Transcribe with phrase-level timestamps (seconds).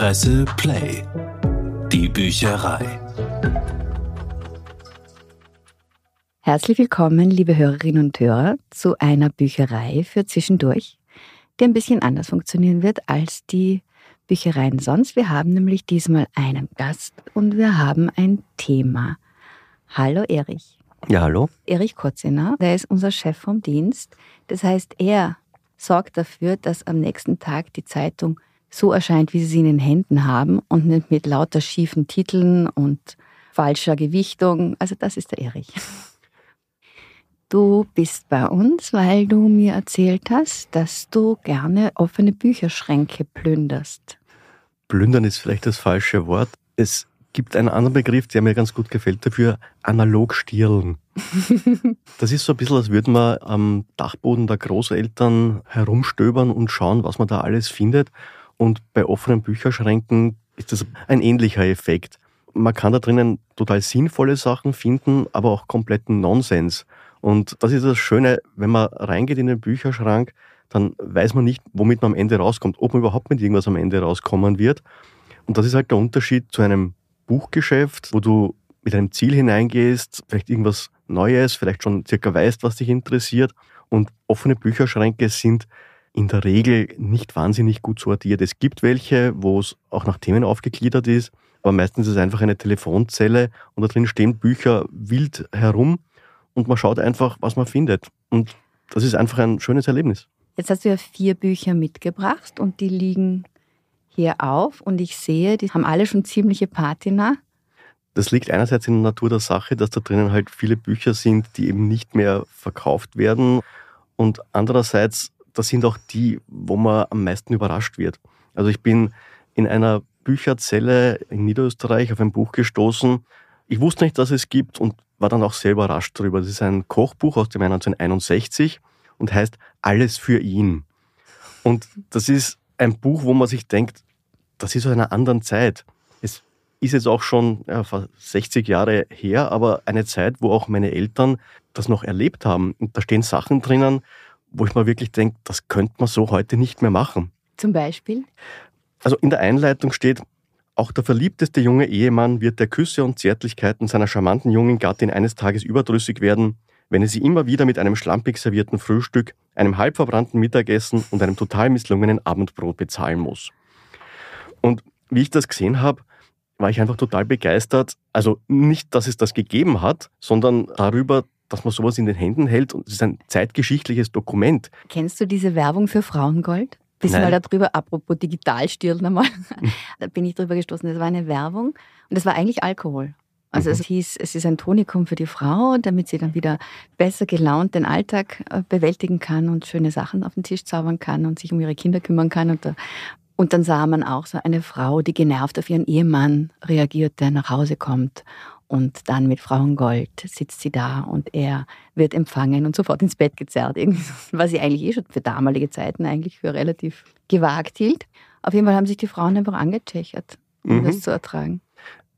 [0.00, 1.04] Presse Play.
[1.92, 2.80] Die Bücherei.
[6.40, 10.96] Herzlich willkommen, liebe Hörerinnen und Hörer, zu einer Bücherei für zwischendurch,
[11.60, 13.82] die ein bisschen anders funktionieren wird als die
[14.26, 15.16] Büchereien sonst.
[15.16, 19.18] Wir haben nämlich diesmal einen Gast und wir haben ein Thema.
[19.90, 20.78] Hallo Erich.
[21.08, 21.50] Ja, hallo.
[21.66, 24.16] Erich Kotziner, der ist unser Chef vom Dienst.
[24.46, 25.36] Das heißt, er
[25.76, 28.40] sorgt dafür, dass am nächsten Tag die Zeitung
[28.70, 32.68] so erscheint, wie sie sie in den Händen haben und nicht mit lauter schiefen Titeln
[32.68, 33.16] und
[33.52, 34.76] falscher Gewichtung.
[34.78, 35.68] Also das ist der Erich.
[37.52, 44.18] Du bist bei uns, weil du mir erzählt hast, dass du gerne offene Bücherschränke plünderst.
[44.86, 46.48] Plündern ist vielleicht das falsche Wort.
[46.76, 50.98] Es gibt einen anderen Begriff, der mir ganz gut gefällt dafür, analog stirlen.
[52.18, 57.02] das ist so ein bisschen, als würde man am Dachboden der Großeltern herumstöbern und schauen,
[57.02, 58.12] was man da alles findet.
[58.60, 62.18] Und bei offenen Bücherschränken ist das ein ähnlicher Effekt.
[62.52, 66.84] Man kann da drinnen total sinnvolle Sachen finden, aber auch kompletten Nonsens.
[67.22, 70.34] Und das ist das Schöne, wenn man reingeht in den Bücherschrank,
[70.68, 73.76] dann weiß man nicht, womit man am Ende rauskommt, ob man überhaupt mit irgendwas am
[73.76, 74.82] Ende rauskommen wird.
[75.46, 76.92] Und das ist halt der Unterschied zu einem
[77.26, 82.76] Buchgeschäft, wo du mit einem Ziel hineingehst, vielleicht irgendwas Neues, vielleicht schon circa weißt, was
[82.76, 83.52] dich interessiert.
[83.88, 85.66] Und offene Bücherschränke sind
[86.12, 88.40] in der Regel nicht wahnsinnig gut sortiert.
[88.40, 91.30] Es gibt welche, wo es auch nach Themen aufgegliedert ist,
[91.62, 95.98] aber meistens ist es einfach eine Telefonzelle und da drin stehen Bücher wild herum
[96.54, 98.08] und man schaut einfach, was man findet.
[98.28, 98.56] Und
[98.90, 100.26] das ist einfach ein schönes Erlebnis.
[100.56, 103.44] Jetzt hast du ja vier Bücher mitgebracht und die liegen
[104.08, 107.36] hier auf und ich sehe, die haben alle schon ziemliche Patina.
[108.14, 111.46] Das liegt einerseits in der Natur der Sache, dass da drinnen halt viele Bücher sind,
[111.56, 113.60] die eben nicht mehr verkauft werden.
[114.16, 118.18] Und andererseits, das sind auch die, wo man am meisten überrascht wird.
[118.54, 119.12] Also ich bin
[119.54, 123.24] in einer Bücherzelle in Niederösterreich auf ein Buch gestoßen.
[123.68, 126.40] Ich wusste nicht, dass es gibt und war dann auch sehr überrascht darüber.
[126.40, 128.80] Das ist ein Kochbuch aus dem Jahr 1961
[129.18, 130.84] und heißt Alles für ihn.
[131.62, 134.02] Und das ist ein Buch, wo man sich denkt,
[134.58, 135.84] das ist aus einer anderen Zeit.
[136.22, 136.42] Es
[136.80, 137.84] ist jetzt auch schon ja,
[138.16, 141.38] 60 Jahre her, aber eine Zeit, wo auch meine Eltern
[141.74, 142.74] das noch erlebt haben.
[142.78, 144.00] Und da stehen Sachen drinnen,
[144.50, 147.30] wo ich mir wirklich denke, das könnte man so heute nicht mehr machen.
[147.56, 148.24] Zum Beispiel?
[149.02, 150.22] Also in der Einleitung steht,
[150.74, 155.34] auch der verliebteste junge Ehemann wird der Küsse und Zärtlichkeiten seiner charmanten jungen Gattin eines
[155.34, 156.56] Tages überdrüssig werden,
[156.88, 161.22] wenn er sie immer wieder mit einem schlampig servierten Frühstück, einem halb verbrannten Mittagessen und
[161.22, 163.50] einem total misslungenen Abendbrot bezahlen muss.
[164.60, 166.02] Und wie ich das gesehen habe,
[166.58, 167.94] war ich einfach total begeistert.
[168.12, 172.46] Also nicht, dass es das gegeben hat, sondern darüber, dass man sowas in den Händen
[172.46, 174.70] hält und es ist ein zeitgeschichtliches Dokument.
[174.88, 176.78] Kennst du diese Werbung für Frauengold?
[176.98, 179.24] Bisschen mal darüber, apropos Digitalstirn einmal.
[179.98, 180.88] da bin ich drüber gestoßen.
[180.88, 183.14] Das war eine Werbung und das war eigentlich Alkohol.
[183.52, 183.74] Also mhm.
[183.74, 186.58] es hieß, es ist ein Tonikum für die Frau, damit sie dann wieder
[186.98, 191.26] besser gelaunt den Alltag äh, bewältigen kann und schöne Sachen auf den Tisch zaubern kann
[191.26, 192.50] und sich um ihre Kinder kümmern kann.
[192.50, 192.74] Und,
[193.36, 197.30] und dann sah man auch so eine Frau, die genervt auf ihren Ehemann reagiert, der
[197.30, 198.24] nach Hause kommt.
[198.70, 201.66] Und dann mit Frauengold sitzt sie da und er
[201.96, 203.76] wird empfangen und sofort ins Bett gezerrt.
[204.32, 208.06] Was sie eigentlich eh schon für damalige Zeiten eigentlich für relativ gewagt hielt.
[208.42, 210.84] Auf jeden Fall haben sich die Frauen einfach angetschechert, um mhm.
[210.84, 211.60] das zu ertragen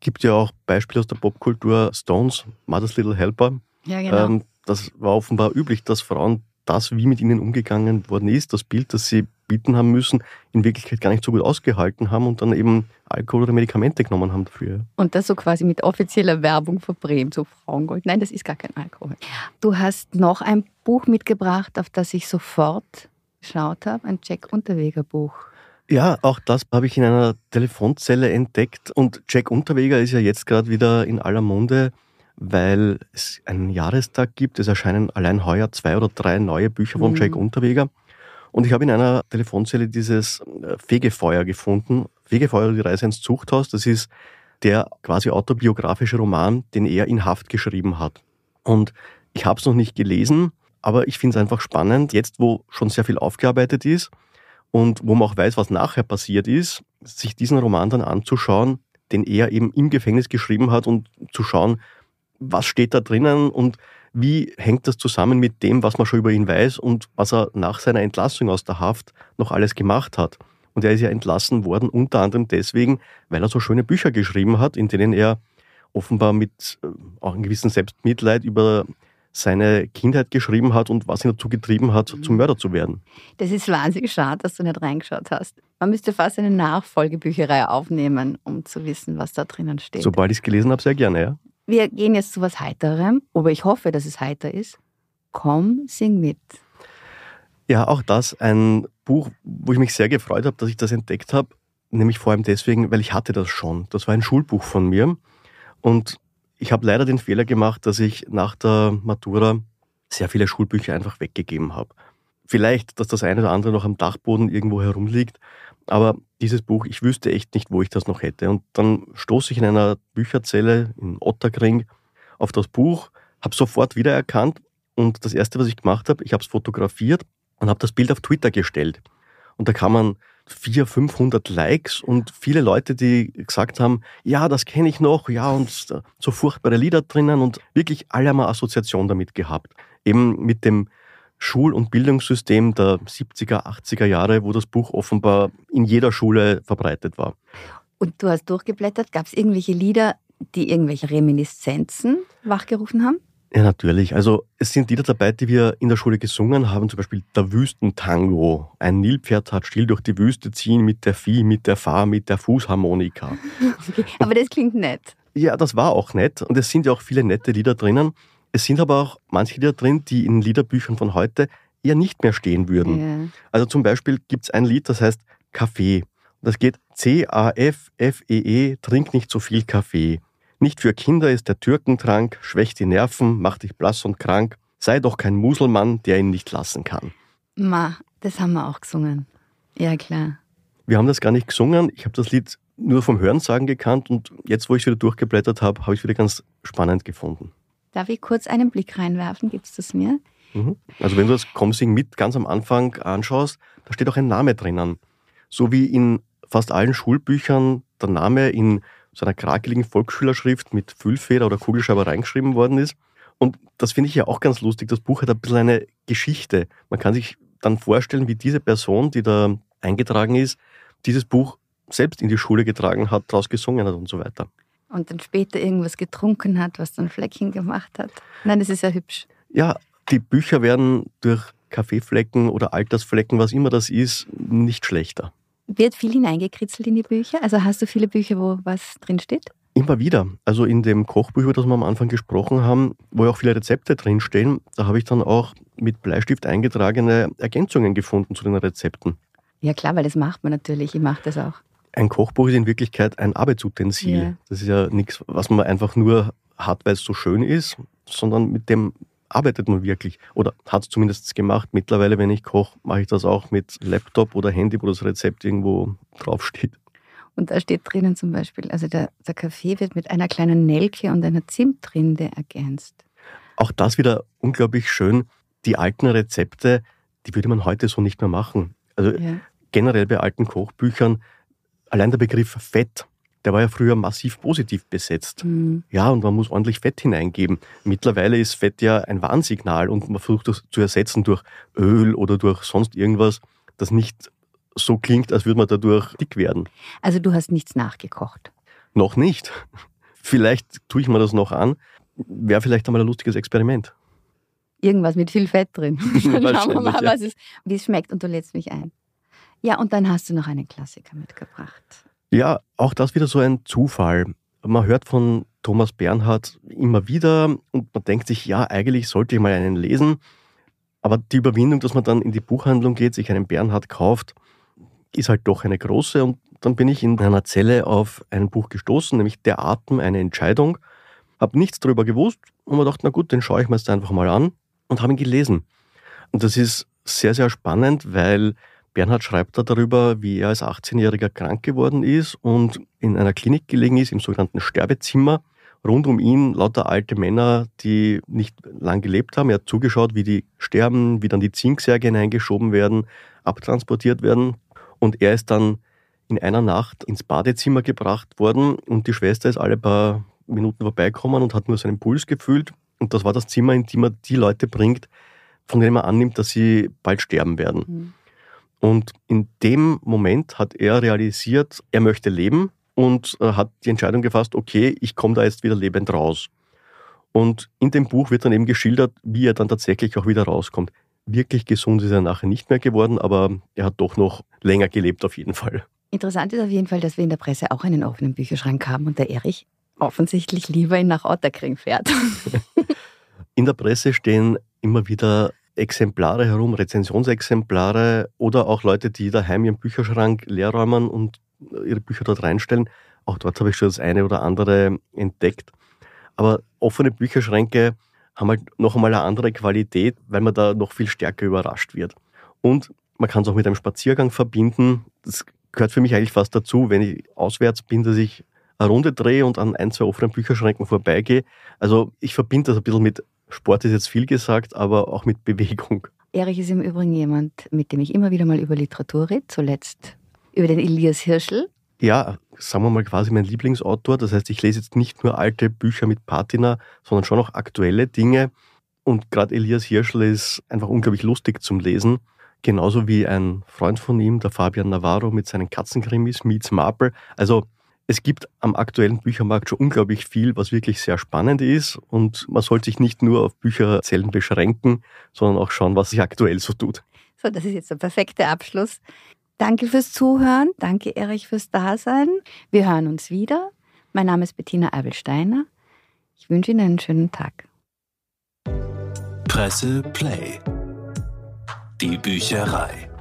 [0.03, 3.61] gibt ja auch Beispiele aus der Popkultur, Stones, Mother's Little Helper.
[3.87, 4.27] Ja, genau.
[4.27, 8.65] Ähm, das war offenbar üblich, dass Frauen das, wie mit ihnen umgegangen worden ist, das
[8.65, 12.41] Bild, das sie bieten haben müssen, in Wirklichkeit gar nicht so gut ausgehalten haben und
[12.41, 14.81] dann eben Alkohol oder Medikamente genommen haben dafür.
[14.97, 18.07] Und das so quasi mit offizieller Werbung verbrämt, so Frauengold.
[18.07, 19.17] Nein, das ist gar kein Alkohol.
[19.61, 23.09] Du hast noch ein Buch mitgebracht, auf das ich sofort
[23.41, 25.35] geschaut habe, ein Jack Unterweger Buch.
[25.91, 28.91] Ja, auch das habe ich in einer Telefonzelle entdeckt.
[28.93, 31.93] Und Jack Unterweger ist ja jetzt gerade wieder in aller Munde,
[32.51, 34.59] weil es einen Jahrestag gibt.
[34.59, 37.17] Es erscheinen allein heuer zwei oder drei neue Bücher von mhm.
[37.17, 37.89] Jack Unterweger.
[38.51, 42.07] Und ich habe in einer Telefonzelle dieses äh, Fegefeuer gefunden.
[42.25, 43.69] Fegefeuer, die Reise ins Zuchthaus.
[43.69, 44.09] Das ist
[44.63, 48.21] der quasi autobiografische Roman, den er in Haft geschrieben hat.
[48.65, 48.93] Und
[49.33, 50.53] ich habe es noch nicht gelesen,
[50.83, 54.11] aber ich finde es einfach spannend, jetzt wo schon sehr viel aufgearbeitet ist
[54.71, 58.81] und wo man auch weiß, was nachher passiert ist, sich diesen Roman dann anzuschauen,
[59.11, 61.81] den er eben im Gefängnis geschrieben hat und zu schauen,
[62.51, 63.77] was steht da drinnen und
[64.13, 67.51] wie hängt das zusammen mit dem, was man schon über ihn weiß und was er
[67.55, 70.39] nach seiner Entlassung aus der Haft noch alles gemacht hat.
[70.75, 74.59] Und er ist ja entlassen worden, unter anderem deswegen, weil er so schöne Bücher geschrieben
[74.59, 75.39] hat, in denen er
[75.93, 76.89] offenbar mit äh,
[77.21, 78.87] auch einem gewissen Selbstmitleid über
[79.33, 83.01] seine Kindheit geschrieben hat und was ihn dazu getrieben hat, zum Mörder zu werden.
[83.39, 85.63] Das ist wahnsinnig schade, dass du nicht reingeschaut hast.
[85.81, 90.03] Man müsste fast eine Nachfolgebücherei aufnehmen, um zu wissen, was da drinnen steht.
[90.03, 91.39] Sobald ich es gelesen habe, sehr gerne, ja.
[91.67, 94.79] Wir gehen jetzt zu was Heiterem, aber ich hoffe, dass es heiter ist.
[95.31, 96.39] Komm, sing mit.
[97.69, 101.33] Ja, auch das ein Buch, wo ich mich sehr gefreut habe, dass ich das entdeckt
[101.33, 101.49] habe.
[101.91, 103.87] Nämlich vor allem deswegen, weil ich hatte das schon.
[103.91, 105.17] Das war ein Schulbuch von mir.
[105.81, 106.17] Und
[106.59, 109.59] ich habe leider den Fehler gemacht, dass ich nach der Matura
[110.09, 111.95] sehr viele Schulbücher einfach weggegeben habe.
[112.47, 115.39] Vielleicht, dass das eine oder andere noch am Dachboden irgendwo herumliegt,
[115.87, 118.51] aber dieses Buch, ich wüsste echt nicht, wo ich das noch hätte.
[118.51, 121.87] Und dann stoße ich in einer Bücherzelle in Otterkring
[122.39, 123.11] auf das Buch,
[123.41, 124.61] habe sofort wiedererkannt
[124.95, 127.23] und das Erste, was ich gemacht habe, ich habe es fotografiert
[127.57, 129.01] und habe das Bild auf Twitter gestellt.
[129.57, 130.17] Und da kann man
[130.47, 135.51] 400, 500 Likes und viele Leute, die gesagt haben, ja, das kenne ich noch, ja,
[135.51, 139.73] und so furchtbare Lieder drinnen und wirklich alle haben eine Assoziation damit gehabt.
[140.05, 140.89] Eben mit dem
[141.43, 147.19] Schul- und Bildungssystem der 70er, 80er Jahre, wo das Buch offenbar in jeder Schule verbreitet
[147.19, 147.35] war.
[147.99, 150.15] Und du hast durchgeblättert, gab es irgendwelche Lieder,
[150.55, 153.19] die irgendwelche Reminiszenzen wachgerufen haben?
[153.53, 154.15] Ja, natürlich.
[154.15, 157.51] Also es sind Lieder dabei, die wir in der Schule gesungen haben, zum Beispiel der
[157.51, 158.71] Wüstentango.
[158.79, 162.29] Ein Nilpferd hat still durch die Wüste ziehen mit der Vieh, mit der Fahr, mit
[162.29, 163.37] der Fußharmonika.
[163.89, 165.17] Okay, aber das klingt nett.
[165.35, 168.13] Ja, das war auch nett und es sind ja auch viele nette Lieder drinnen.
[168.53, 171.49] Es sind aber auch manche Lieder drin, die in Liederbüchern von heute
[171.83, 173.25] eher nicht mehr stehen würden.
[173.25, 173.29] Ja.
[173.51, 175.21] Also zum Beispiel gibt es ein Lied, das heißt
[175.53, 176.05] Kaffee.
[176.43, 180.21] Das geht C-A-F-F-E-E, -E, trink nicht so viel Kaffee.
[180.61, 184.57] Nicht für Kinder ist der Türkentrank, schwächt die Nerven, macht dich blass und krank.
[184.79, 187.13] Sei doch kein Muselmann, der ihn nicht lassen kann.
[187.57, 189.27] Ma, das haben wir auch gesungen.
[189.77, 190.39] Ja, klar.
[190.87, 191.91] Wir haben das gar nicht gesungen.
[191.95, 195.63] Ich habe das Lied nur vom Hörensagen gekannt und jetzt, wo ich es wieder durchgeblättert
[195.63, 197.53] habe, habe ich es wieder ganz spannend gefunden.
[197.93, 199.51] Darf ich kurz einen Blick reinwerfen?
[199.51, 200.19] Gibt es das mir?
[200.55, 200.77] Mhm.
[200.99, 204.55] Also wenn du das Comsing mit ganz am Anfang anschaust, da steht auch ein Name
[204.55, 204.99] drinnen.
[205.49, 211.47] So wie in fast allen Schulbüchern der Name in so einer krakeligen Volksschülerschrift mit Füllfeder
[211.47, 212.95] oder Kugelschreiber reingeschrieben worden ist.
[213.39, 214.89] Und das finde ich ja auch ganz lustig.
[214.89, 216.69] Das Buch hat ein bisschen eine Geschichte.
[216.89, 220.59] Man kann sich dann vorstellen, wie diese Person, die da eingetragen ist,
[221.05, 221.59] dieses Buch
[221.91, 224.49] selbst in die Schule getragen hat, daraus gesungen hat und so weiter.
[224.93, 228.11] Und dann später irgendwas getrunken hat, was dann Fleckchen gemacht hat.
[228.45, 229.27] Nein, das ist ja hübsch.
[229.49, 229.77] Ja,
[230.11, 235.33] die Bücher werden durch Kaffeeflecken oder Altersflecken, was immer das ist, nicht schlechter.
[235.67, 237.43] Wird viel hineingekritzelt in die Bücher?
[237.43, 239.47] Also hast du viele Bücher, wo was drinsteht?
[239.75, 240.27] Immer wieder.
[240.45, 243.57] Also in dem Kochbuch, über das wir am Anfang gesprochen haben, wo ja auch viele
[243.57, 249.17] Rezepte drinstehen, da habe ich dann auch mit Bleistift eingetragene Ergänzungen gefunden zu den Rezepten.
[249.63, 250.95] Ja klar, weil das macht man natürlich.
[250.95, 251.55] Ich mache das auch.
[251.93, 254.23] Ein Kochbuch ist in Wirklichkeit ein Arbeitsutensil.
[254.23, 254.35] Ja.
[254.49, 257.77] Das ist ja nichts, was man einfach nur hat, weil es so schön ist,
[258.09, 258.93] sondern mit dem
[259.29, 261.71] arbeitet man wirklich oder hat es zumindest gemacht.
[261.73, 265.45] Mittlerweile, wenn ich koche, mache ich das auch mit Laptop oder Handy, wo das Rezept
[265.45, 266.73] irgendwo draufsteht.
[267.35, 271.11] Und da steht drinnen zum Beispiel, also der, der Kaffee wird mit einer kleinen Nelke
[271.11, 272.95] und einer Zimtrinde ergänzt.
[273.57, 275.25] Auch das wieder unglaublich schön.
[275.65, 276.83] Die alten Rezepte,
[277.27, 278.75] die würde man heute so nicht mehr machen.
[278.97, 279.41] Also Ja.
[279.73, 281.23] generell bei alten Kochbüchern,
[281.93, 283.07] allein der Begriff Fett,
[283.45, 285.43] der war ja früher massiv positiv besetzt.
[285.43, 285.85] Hm.
[285.91, 287.59] Ja, und man muss ordentlich Fett hineingeben.
[287.85, 291.43] Mittlerweile ist Fett ja ein Warnsignal und man versucht das zu ersetzen durch
[291.77, 293.41] Öl oder durch sonst irgendwas,
[293.77, 294.31] das nicht
[294.75, 296.69] so klingt, als würde man dadurch dick werden.
[297.03, 298.53] Also du hast nichts nachgekocht.
[298.95, 299.53] Noch nicht.
[300.23, 301.77] Vielleicht tue ich mir das noch an.
[302.17, 303.95] Wäre vielleicht einmal ein lustiges Experiment.
[304.81, 305.99] Irgendwas mit viel Fett drin.
[306.25, 307.13] Dann schauen wir mal, ja.
[307.13, 308.93] was es, wie es schmeckt und du lädst mich ein.
[309.63, 312.05] Ja, und dann hast du noch einen Klassiker mitgebracht.
[312.31, 314.27] Ja, auch das wieder so ein Zufall.
[314.65, 319.41] Man hört von Thomas Bernhard immer wieder und man denkt sich, ja, eigentlich sollte ich
[319.41, 320.19] mal einen lesen.
[321.01, 324.35] Aber die Überwindung, dass man dann in die Buchhandlung geht, sich einen Bernhard kauft,
[325.15, 326.25] ist halt doch eine große.
[326.25, 330.21] Und dann bin ich in einer Zelle auf ein Buch gestoßen, nämlich Der Atem, eine
[330.21, 330.79] Entscheidung.
[331.41, 334.11] Habe nichts darüber gewusst und mir gedacht, na gut, den schaue ich mir jetzt einfach
[334.11, 334.53] mal an
[334.89, 335.65] und habe ihn gelesen.
[336.31, 338.55] Und das ist sehr, sehr spannend, weil
[338.95, 343.69] Bernhard schreibt da darüber, wie er als 18-Jähriger krank geworden ist und in einer Klinik
[343.69, 345.43] gelegen ist, im sogenannten Sterbezimmer.
[345.85, 349.51] Rund um ihn lauter alte Männer, die nicht lang gelebt haben.
[349.51, 353.07] Er hat zugeschaut, wie die sterben, wie dann die Zinksärge hineingeschoben werden,
[353.43, 354.57] abtransportiert werden.
[355.01, 355.79] Und er ist dann
[356.29, 361.43] in einer Nacht ins Badezimmer gebracht worden und die Schwester ist alle paar Minuten vorbeikommen
[361.43, 362.73] und hat nur seinen Puls gefühlt.
[362.99, 365.09] Und das war das Zimmer, in dem er die Leute bringt,
[365.67, 367.85] von denen er annimmt, dass sie bald sterben werden.
[367.87, 368.13] Hm.
[368.83, 374.23] Und in dem Moment hat er realisiert, er möchte leben und äh, hat die Entscheidung
[374.23, 376.49] gefasst, okay, ich komme da jetzt wieder lebend raus.
[377.31, 380.91] Und in dem Buch wird dann eben geschildert, wie er dann tatsächlich auch wieder rauskommt.
[381.27, 385.25] Wirklich gesund ist er nachher nicht mehr geworden, aber er hat doch noch länger gelebt
[385.25, 385.85] auf jeden Fall.
[386.11, 389.07] Interessant ist auf jeden Fall, dass wir in der Presse auch einen offenen Bücherschrank haben
[389.07, 389.65] und der Erich
[390.01, 392.11] offensichtlich lieber in nach Otterkring fährt.
[393.55, 399.79] in der Presse stehen immer wieder Exemplare herum, Rezensionsexemplare oder auch Leute, die daheim ihren
[399.79, 401.41] Bücherschrank leerräumen und
[401.87, 402.89] ihre Bücher dort reinstellen.
[403.25, 405.73] Auch dort habe ich schon das eine oder andere entdeckt.
[406.37, 407.97] Aber offene Bücherschränke
[408.35, 412.15] haben halt noch einmal eine andere Qualität, weil man da noch viel stärker überrascht wird.
[412.61, 415.05] Und man kann es auch mit einem Spaziergang verbinden.
[415.23, 418.45] Das gehört für mich eigentlich fast dazu, wenn ich auswärts bin, dass ich
[418.79, 421.45] eine Runde drehe und an ein, zwei offenen Bücherschränken vorbeigehe.
[421.79, 425.45] Also ich verbinde das ein bisschen mit Sport ist jetzt viel gesagt, aber auch mit
[425.45, 426.07] Bewegung.
[426.33, 430.17] Erich ist im Übrigen jemand, mit dem ich immer wieder mal über Literatur rede, zuletzt
[430.55, 431.69] über den Elias Hirschel.
[432.01, 434.19] Ja, sagen wir mal quasi mein Lieblingsautor.
[434.19, 438.07] Das heißt, ich lese jetzt nicht nur alte Bücher mit Patina, sondern schon auch aktuelle
[438.07, 438.51] Dinge.
[439.05, 442.19] Und gerade Elias Hirschel ist einfach unglaublich lustig zum Lesen.
[442.63, 447.13] Genauso wie ein Freund von ihm, der Fabian Navarro mit seinen Katzenkrimis, Meets Marple.
[447.37, 447.65] Also
[448.07, 451.97] es gibt am aktuellen Büchermarkt schon unglaublich viel, was wirklich sehr spannend ist.
[452.09, 456.59] Und man sollte sich nicht nur auf Bücherzellen beschränken, sondern auch schauen, was sich aktuell
[456.59, 457.05] so tut.
[457.41, 459.01] So, das ist jetzt der perfekte Abschluss.
[459.59, 460.71] Danke fürs Zuhören.
[460.79, 462.29] Danke, Erich, fürs Dasein.
[462.71, 463.71] Wir hören uns wieder.
[464.13, 465.65] Mein Name ist Bettina Abelsteiner.
[466.37, 467.69] Ich wünsche Ihnen einen schönen Tag.
[469.49, 470.59] Presse Play.
[472.01, 473.12] Die Bücherei.